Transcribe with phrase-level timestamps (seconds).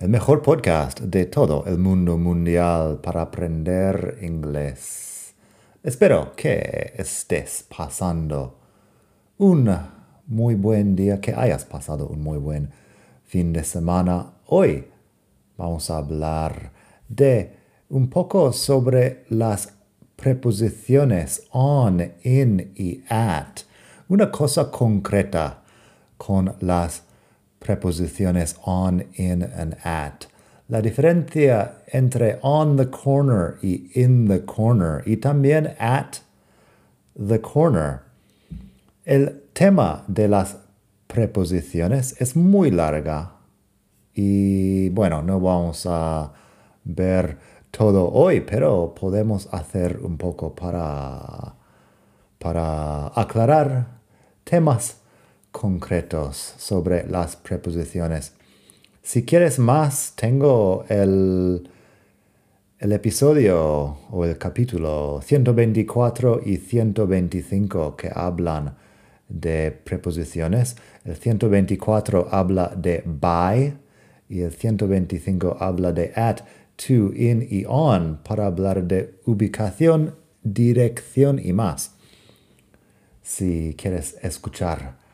[0.00, 5.34] el mejor podcast de todo el mundo mundial para aprender inglés.
[5.82, 8.58] Espero que estés pasando
[9.38, 9.68] un
[10.28, 12.70] muy buen día, que hayas pasado un muy buen
[13.24, 14.34] fin de semana.
[14.46, 14.86] Hoy
[15.56, 16.70] vamos a hablar
[17.08, 17.56] de
[17.88, 19.72] un poco sobre las
[20.14, 23.62] preposiciones on, in y at.
[24.08, 25.64] Una cosa concreta
[26.16, 27.07] con las
[27.68, 30.26] preposiciones on, in and at.
[30.70, 36.20] La diferencia entre on the corner y in the corner y también at
[37.14, 38.00] the corner.
[39.04, 40.56] El tema de las
[41.06, 43.32] preposiciones es muy larga
[44.14, 46.32] y bueno, no vamos a
[46.84, 47.38] ver
[47.70, 51.54] todo hoy, pero podemos hacer un poco para,
[52.38, 53.98] para aclarar
[54.44, 54.97] temas
[55.58, 58.32] concretos sobre las preposiciones.
[59.02, 61.68] Si quieres más, tengo el,
[62.78, 68.76] el episodio o el capítulo 124 y 125 que hablan
[69.28, 70.76] de preposiciones.
[71.04, 73.76] El 124 habla de by
[74.28, 76.42] y el 125 habla de at,
[76.76, 81.96] to, in y on para hablar de ubicación, dirección y más.
[83.22, 85.07] Si quieres escuchar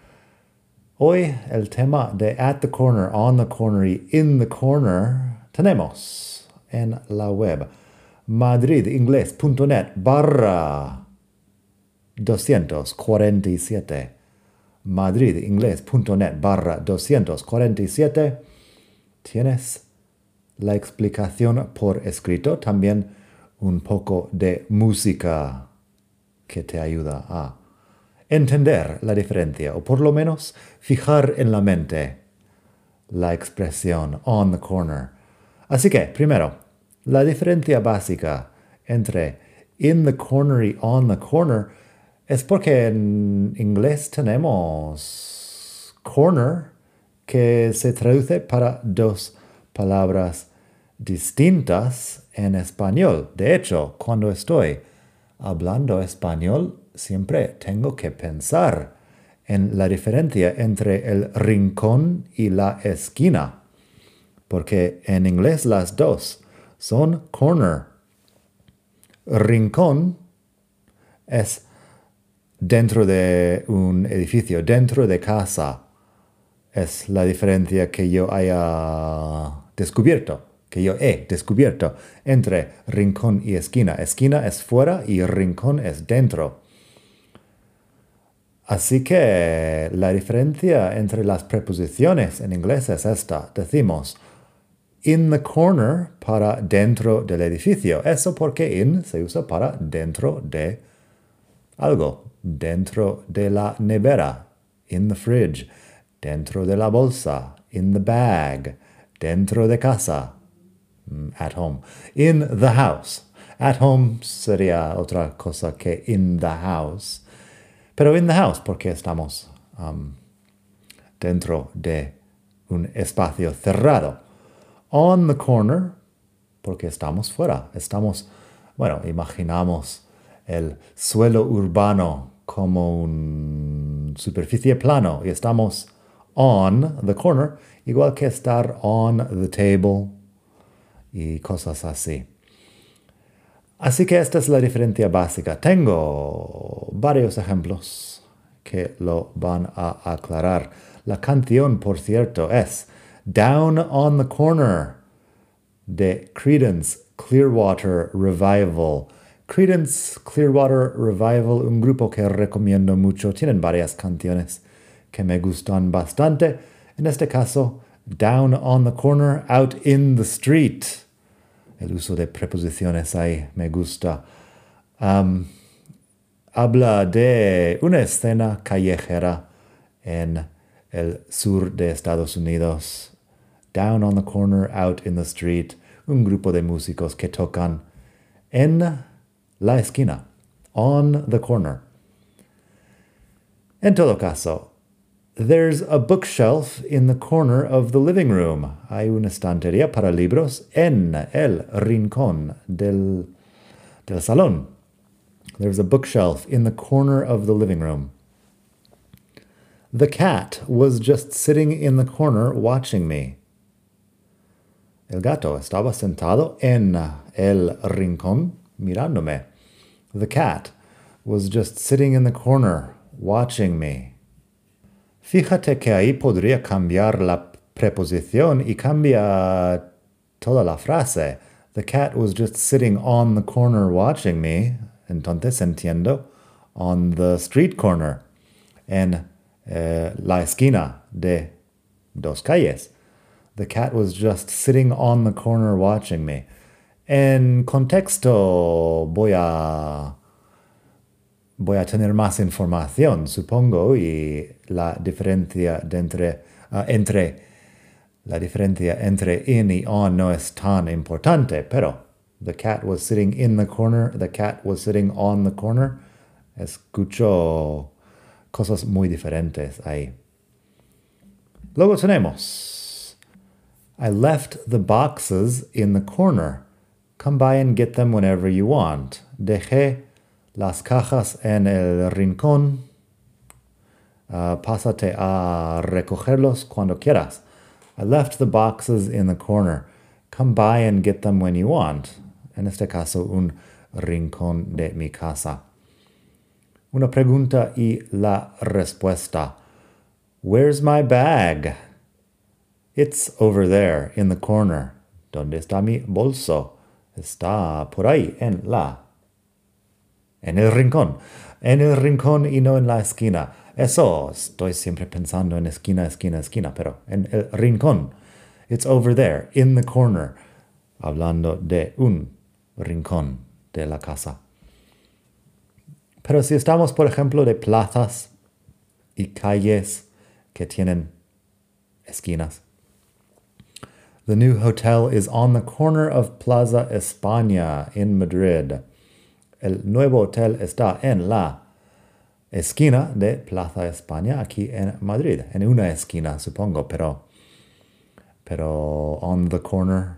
[0.97, 6.47] Hoy el tema de at the corner, on the corner y in the corner tenemos
[6.71, 7.67] en la web.
[8.29, 11.05] madridingles.net barra
[12.15, 14.11] 247
[14.85, 18.39] madridingles.net barra 247
[19.25, 19.85] tienes
[20.59, 23.09] la explicación por escrito, también
[23.59, 25.67] un poco de música
[26.47, 27.64] que te ayuda a
[28.29, 32.19] entender la diferencia, o por lo menos fijar en la mente
[33.11, 35.11] la expresión on the corner.
[35.69, 36.57] Así que, primero,
[37.05, 38.51] la diferencia básica
[38.87, 39.39] entre
[39.79, 41.69] in the corner y on the corner
[42.27, 46.73] es porque en inglés tenemos corner
[47.27, 49.37] que se traduce para dos
[49.73, 50.49] palabras
[50.99, 53.31] distintas en español.
[53.35, 54.81] De hecho, cuando estoy
[55.39, 58.97] hablando español, siempre tengo que pensar
[59.47, 63.63] en la diferencia entre el rincón y la esquina,
[64.49, 66.43] porque en inglés las dos
[66.79, 67.83] son corner.
[69.27, 70.19] Rincón
[71.27, 71.67] es
[72.61, 75.83] dentro de un edificio, dentro de casa.
[76.73, 81.95] Es la diferencia que yo haya descubierto que yo he descubierto
[82.25, 83.95] entre rincón y esquina.
[83.95, 86.64] Esquina es fuera y rincón es dentro.
[88.67, 93.51] Así que la diferencia entre las preposiciones en inglés es esta.
[93.55, 94.17] Decimos
[95.03, 98.03] in the corner para dentro del edificio.
[98.05, 100.81] Eso porque in se usa para dentro de
[101.77, 104.47] algo, dentro de la nevera,
[104.89, 105.69] in the fridge,
[106.23, 108.79] dentro de la bolsa, in the bag,
[109.21, 110.35] dentro de casa,
[111.11, 111.83] Mm, at home.
[112.15, 113.23] In the house.
[113.59, 117.21] At home sería otra cosa que in the house.
[117.95, 120.15] Pero in the house porque estamos um,
[121.21, 122.15] dentro de
[122.69, 124.21] un espacio cerrado.
[124.91, 125.93] On the corner
[126.63, 127.71] porque estamos fuera.
[127.75, 128.29] Estamos,
[128.77, 130.03] bueno, imaginamos
[130.47, 135.89] el suelo urbano como una superficie plano y estamos
[136.35, 140.11] on the corner, igual que estar on the table
[141.13, 142.34] y cosas así.
[143.85, 145.61] Así que esta es la diferencia básica.
[145.61, 148.23] Tengo varios ejemplos
[148.63, 150.71] que lo van a aclarar.
[151.05, 152.87] La canción, por cierto, es
[153.27, 154.95] Down on the Corner
[155.85, 159.09] de Credence Clearwater Revival.
[159.49, 163.35] Credence Clearwater Revival, un grupo que recomiendo mucho.
[163.35, 164.63] Tienen varias canciones
[165.11, 166.59] que me gustan bastante.
[166.97, 171.04] En este caso, Down on the Corner, Out in the Street.
[171.85, 174.25] El uso de preposiciones ahí me gusta.
[176.53, 179.49] habla de una escena callejera
[180.03, 180.47] en
[180.91, 183.11] el sur de Estados Unidos.
[183.75, 185.75] Down on the corner, out in the street.
[186.07, 187.83] un grupo de músicos que tocan
[188.51, 188.79] en
[189.59, 190.27] la esquina,
[190.73, 191.81] on the corner.
[193.81, 194.73] En todo caso,
[195.37, 198.77] there's a bookshelf in the corner of the living room.
[198.89, 203.27] Hay una estantería para libros en el rincón del,
[204.07, 204.67] del salón.
[205.59, 208.13] There's a bookshelf in the corner of the living room.
[209.93, 213.37] The cat was just sitting in the corner watching me.
[215.11, 216.97] El gato estaba sentado en
[217.37, 219.45] el rincón mirándome.
[220.13, 220.71] The cat
[221.25, 224.14] was just sitting in the corner watching me.
[225.25, 229.93] Fíjate que ahí podría cambiar la preposición y cambia
[230.39, 231.39] toda la frase.
[231.73, 234.77] The cat was just sitting on the corner watching me.
[235.09, 236.27] Entonces entiendo.
[236.75, 238.21] On the street corner.
[238.87, 239.27] En
[239.67, 241.55] eh, la esquina de
[242.15, 242.91] dos calles.
[243.57, 246.45] The cat was just sitting on the corner watching me.
[247.09, 250.17] En contexto voy a
[251.57, 256.31] voy a tener más información, supongo, y la diferencia de entre,
[256.73, 257.43] uh, entre
[258.25, 262.05] la diferencia entre in y on no es tan importante, pero
[262.41, 265.99] the cat was sitting in the corner, the cat was sitting on the corner.
[266.57, 267.91] Escucho
[268.51, 270.13] cosas muy diferentes ahí.
[271.75, 273.17] Luego tenemos
[273.99, 276.65] I left the boxes in the corner.
[277.19, 279.21] Come by and get them whenever you want.
[279.41, 280.04] Dejé
[280.55, 282.85] las cajas en el rincón.
[284.29, 287.43] Uh, pásate a recogerlos cuando quieras.
[287.99, 289.85] I left the boxes in the corner.
[290.31, 292.19] Come by and get them when you want.
[292.57, 293.53] En este caso, un
[293.95, 295.63] rincón de mi casa.
[296.93, 299.55] Una pregunta y la respuesta.
[300.43, 301.77] Where's my bag?
[302.95, 304.93] It's over there in the corner.
[305.33, 306.79] ¿Dónde está mi bolso?
[307.17, 309.04] Está por ahí en la
[310.45, 311.19] en el rincón,
[311.61, 313.53] en el rincón y no en la esquina.
[313.77, 318.11] Eso, estoy siempre pensando en esquina, esquina, esquina, pero en el rincón.
[318.69, 320.35] It's over there, in the corner,
[321.01, 322.31] hablando de un
[322.77, 323.39] rincón
[323.73, 324.39] de la casa.
[326.23, 328.31] Pero si estamos, por ejemplo, de plazas
[329.17, 330.09] y calles
[330.53, 331.11] que tienen
[332.07, 332.61] esquinas.
[334.27, 338.81] The new hotel is on the corner of Plaza España in Madrid.
[339.65, 341.63] El nuevo hotel está en la
[342.51, 345.41] esquina de Plaza España, aquí en Madrid.
[345.55, 347.23] En una esquina, supongo, pero,
[348.45, 350.17] pero on the corner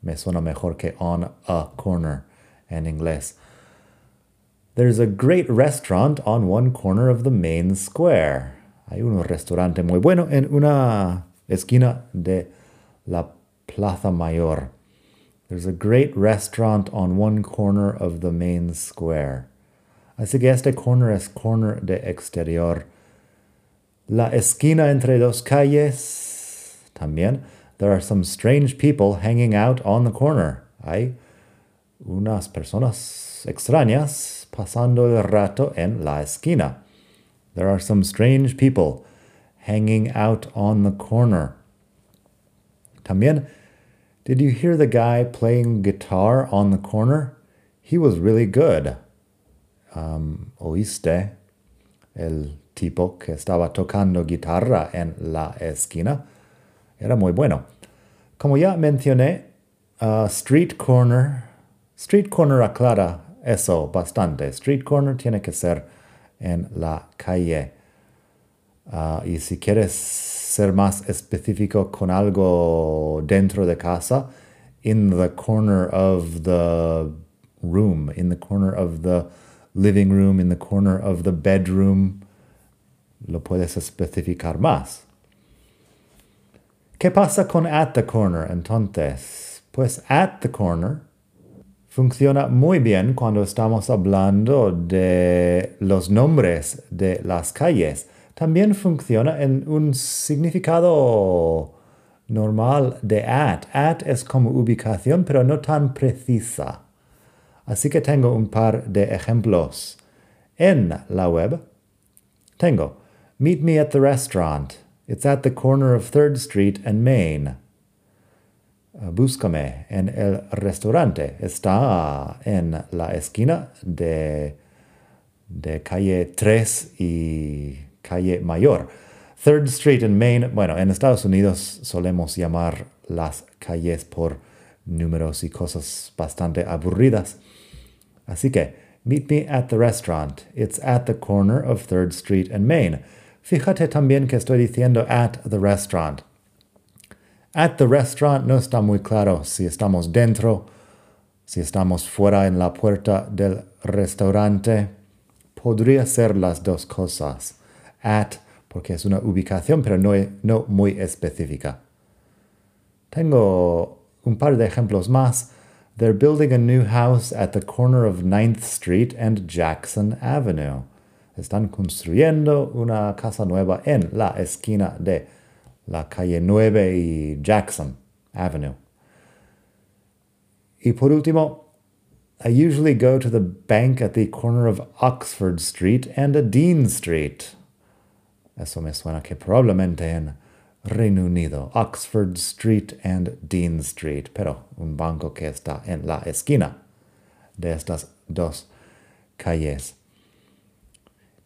[0.00, 2.22] me suena mejor que on a corner
[2.70, 3.36] en inglés.
[4.76, 8.54] There's a great restaurant on one corner of the main square.
[8.86, 12.50] Hay un restaurante muy bueno en una esquina de
[13.04, 13.26] la
[13.66, 14.70] Plaza Mayor.
[15.50, 19.48] There's a great restaurant on one corner of the main square.
[20.16, 22.86] Así que este corner es corner de exterior.
[24.08, 26.78] La esquina entre dos calles.
[26.94, 27.40] También,
[27.78, 30.62] there are some strange people hanging out on the corner.
[30.84, 31.14] Hay
[32.06, 36.76] unas personas extrañas pasando el rato en la esquina.
[37.56, 39.04] There are some strange people
[39.66, 41.56] hanging out on the corner.
[43.02, 43.48] También,
[44.30, 47.36] did you hear the guy playing guitar on the corner?
[47.82, 48.96] He was really good.
[49.92, 51.30] Um, ¿Oíste
[52.14, 56.28] el tipo que estaba tocando guitarra en la esquina?
[57.00, 57.64] Era muy bueno.
[58.38, 59.46] Como ya mencioné,
[60.00, 61.42] uh, Street Corner,
[61.96, 64.46] Street Corner aclara eso bastante.
[64.50, 65.86] Street Corner tiene que ser
[66.38, 67.72] en la calle.
[68.86, 74.30] Uh, y si quieres ser más específico con algo dentro de casa,
[74.82, 77.08] in the corner of the
[77.62, 79.26] room, in the corner of the
[79.74, 82.22] living room, in the corner of the bedroom,
[83.28, 85.02] lo puedes especificar más.
[86.98, 89.60] ¿Qué pasa con at the corner entonces?
[89.70, 91.02] Pues at the corner
[91.88, 99.68] funciona muy bien cuando estamos hablando de los nombres de las calles también funciona en
[99.68, 101.74] un significado
[102.28, 103.64] normal de at.
[103.72, 106.82] At es como ubicación, pero no tan precisa.
[107.66, 109.98] Así que tengo un par de ejemplos.
[110.56, 111.60] En la web
[112.56, 113.00] tengo
[113.38, 114.78] Meet me at the restaurant.
[115.08, 117.56] It's at the corner of 3rd Street and Main.
[118.92, 121.36] Uh, búscame en el restaurante.
[121.40, 124.56] Está en la esquina de,
[125.48, 128.88] de calle 3 y calle Mayor.
[129.42, 134.38] Third Street en Main, bueno, en Estados Unidos solemos llamar las calles por
[134.84, 137.38] números y cosas bastante aburridas.
[138.26, 140.44] Así que, meet me at the restaurant.
[140.54, 143.00] It's at the corner of 3rd Street and Main.
[143.42, 146.22] Fíjate también que estoy diciendo at the restaurant.
[147.54, 150.66] At the restaurant no está muy claro si estamos dentro,
[151.46, 154.88] si estamos fuera en la puerta del restaurante.
[155.54, 157.59] Podría ser las dos cosas.
[158.02, 158.36] At,
[158.68, 161.80] porque es una ubicación, pero no, no muy específica.
[163.10, 165.50] Tengo un par de ejemplos más.
[165.96, 170.84] They're building a new house at the corner of 9th Street and Jackson Avenue.
[171.36, 175.26] Están construyendo una casa nueva en la esquina de
[175.86, 177.96] la calle 9 y Jackson
[178.32, 178.74] Avenue.
[180.82, 181.64] Y por último,
[182.42, 187.54] I usually go to the bank at the corner of Oxford Street and Dean Street.
[188.56, 190.34] Eso me suena que probablemente en
[190.84, 196.78] Reino Unido, Oxford Street and Dean Street, pero un banco que está en la esquina
[197.56, 198.66] de estas dos
[199.36, 199.94] calles.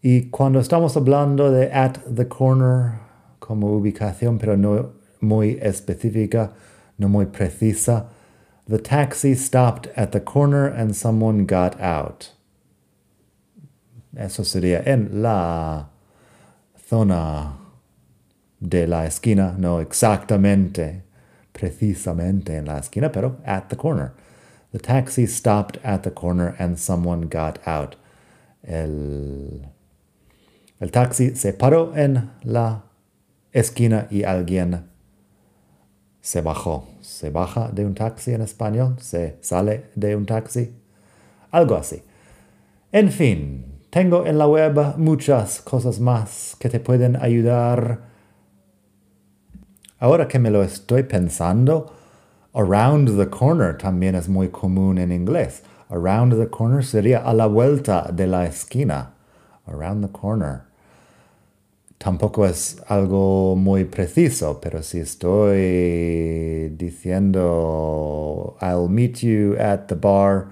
[0.02, 3.00] Y cuando estamos hablando de at the corner
[3.40, 6.52] como ubicación, pero no muy específica,
[6.98, 8.06] no muy precisa,
[8.68, 12.30] the taxi stopped at the corner and someone got out.
[14.16, 15.88] Eso sería en la
[16.88, 17.58] zona
[18.60, 21.02] de la esquina, no exactamente,
[21.52, 24.12] precisamente en la esquina, pero at the corner.
[24.72, 27.96] The taxi stopped at the corner and someone got out.
[28.62, 29.66] El,
[30.80, 32.82] el taxi se paró en la
[33.52, 34.88] esquina y alguien
[36.20, 36.88] se bajó.
[37.00, 38.96] ¿Se baja de un taxi en español?
[38.98, 40.72] ¿Se sale de un taxi?
[41.52, 42.02] Algo así.
[42.90, 48.00] En fin, tengo en la web muchas cosas más que te pueden ayudar
[50.00, 51.92] Ahora que me lo estoy pensando,
[52.54, 55.62] around the corner también es muy común en inglés.
[55.88, 59.12] Around the corner sería a la vuelta de la esquina.
[59.68, 60.64] Around the corner.
[61.98, 70.48] Tampoco es algo muy preciso, pero si estoy diciendo I'll meet you at the bar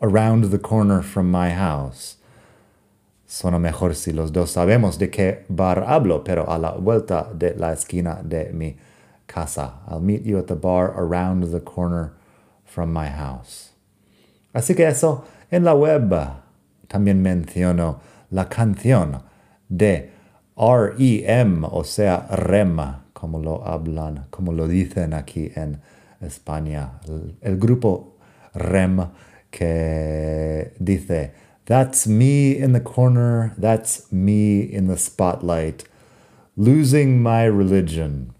[0.00, 2.16] around the corner from my house.
[3.26, 7.56] Suena mejor si los dos sabemos de qué bar hablo, pero a la vuelta de
[7.56, 8.76] la esquina de mi
[9.26, 9.80] casa.
[9.90, 12.12] I'll meet you at the bar around the corner
[12.64, 13.72] from my house.
[14.52, 16.14] Así que eso, en la web
[16.86, 19.22] también menciono la canción
[19.68, 20.12] de
[20.56, 22.78] REM, o sea, REM,
[23.12, 25.80] como lo hablan, como lo dicen aquí en
[26.20, 27.00] España.
[27.08, 28.18] El, el grupo
[28.54, 29.08] REM
[29.50, 31.32] que dice,
[31.66, 35.84] That's me in the corner, that's me in the spotlight,
[36.56, 38.32] losing my religion.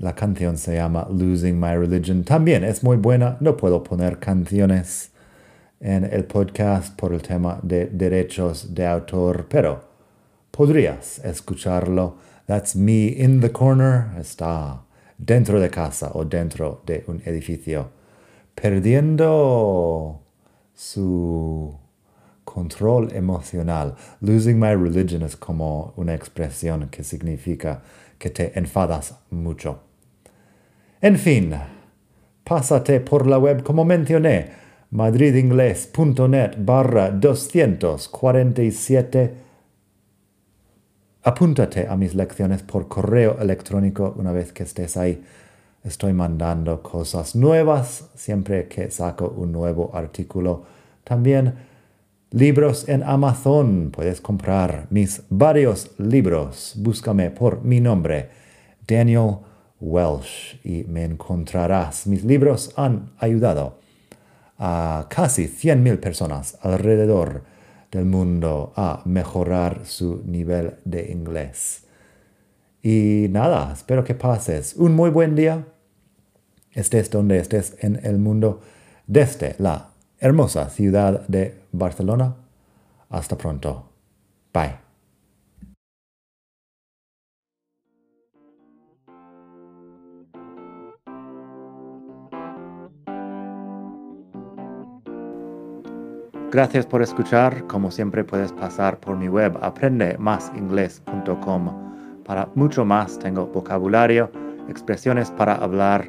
[0.00, 2.24] La canción se llama Losing My Religion.
[2.24, 3.36] También es muy buena.
[3.40, 5.10] No puedo poner canciones
[5.80, 9.84] en el podcast por el tema de derechos de autor, pero
[10.50, 12.16] podrías escucharlo.
[12.46, 14.10] That's me in the corner.
[14.18, 14.80] Está
[15.16, 17.90] dentro de casa o dentro de un edificio.
[18.56, 20.23] Perdiendo
[20.74, 21.78] su
[22.44, 23.94] control emocional.
[24.20, 27.82] Losing my religion es como una expresión que significa
[28.18, 29.80] que te enfadas mucho.
[31.00, 31.54] En fin,
[32.44, 34.50] pásate por la web como mencioné,
[34.90, 39.34] madridingles.net barra 247.
[41.22, 45.24] Apúntate a mis lecciones por correo electrónico una vez que estés ahí.
[45.84, 50.62] Estoy mandando cosas nuevas siempre que saco un nuevo artículo.
[51.04, 51.54] También
[52.30, 53.90] libros en Amazon.
[53.90, 56.72] Puedes comprar mis varios libros.
[56.78, 58.30] Búscame por mi nombre,
[58.88, 59.40] Daniel
[59.78, 62.06] Welsh, y me encontrarás.
[62.06, 63.78] Mis libros han ayudado
[64.56, 67.42] a casi 100.000 personas alrededor
[67.90, 71.84] del mundo a mejorar su nivel de inglés.
[72.82, 75.66] Y nada, espero que pases un muy buen día,
[76.74, 78.60] estés donde estés en el mundo,
[79.06, 82.36] desde la hermosa ciudad de Barcelona.
[83.10, 83.90] Hasta pronto.
[84.52, 84.84] Bye.
[96.54, 97.66] Gracias por escuchar.
[97.66, 102.22] Como siempre puedes pasar por mi web aprendemasingles.com.
[102.24, 104.30] Para mucho más tengo vocabulario,
[104.68, 106.08] expresiones para hablar,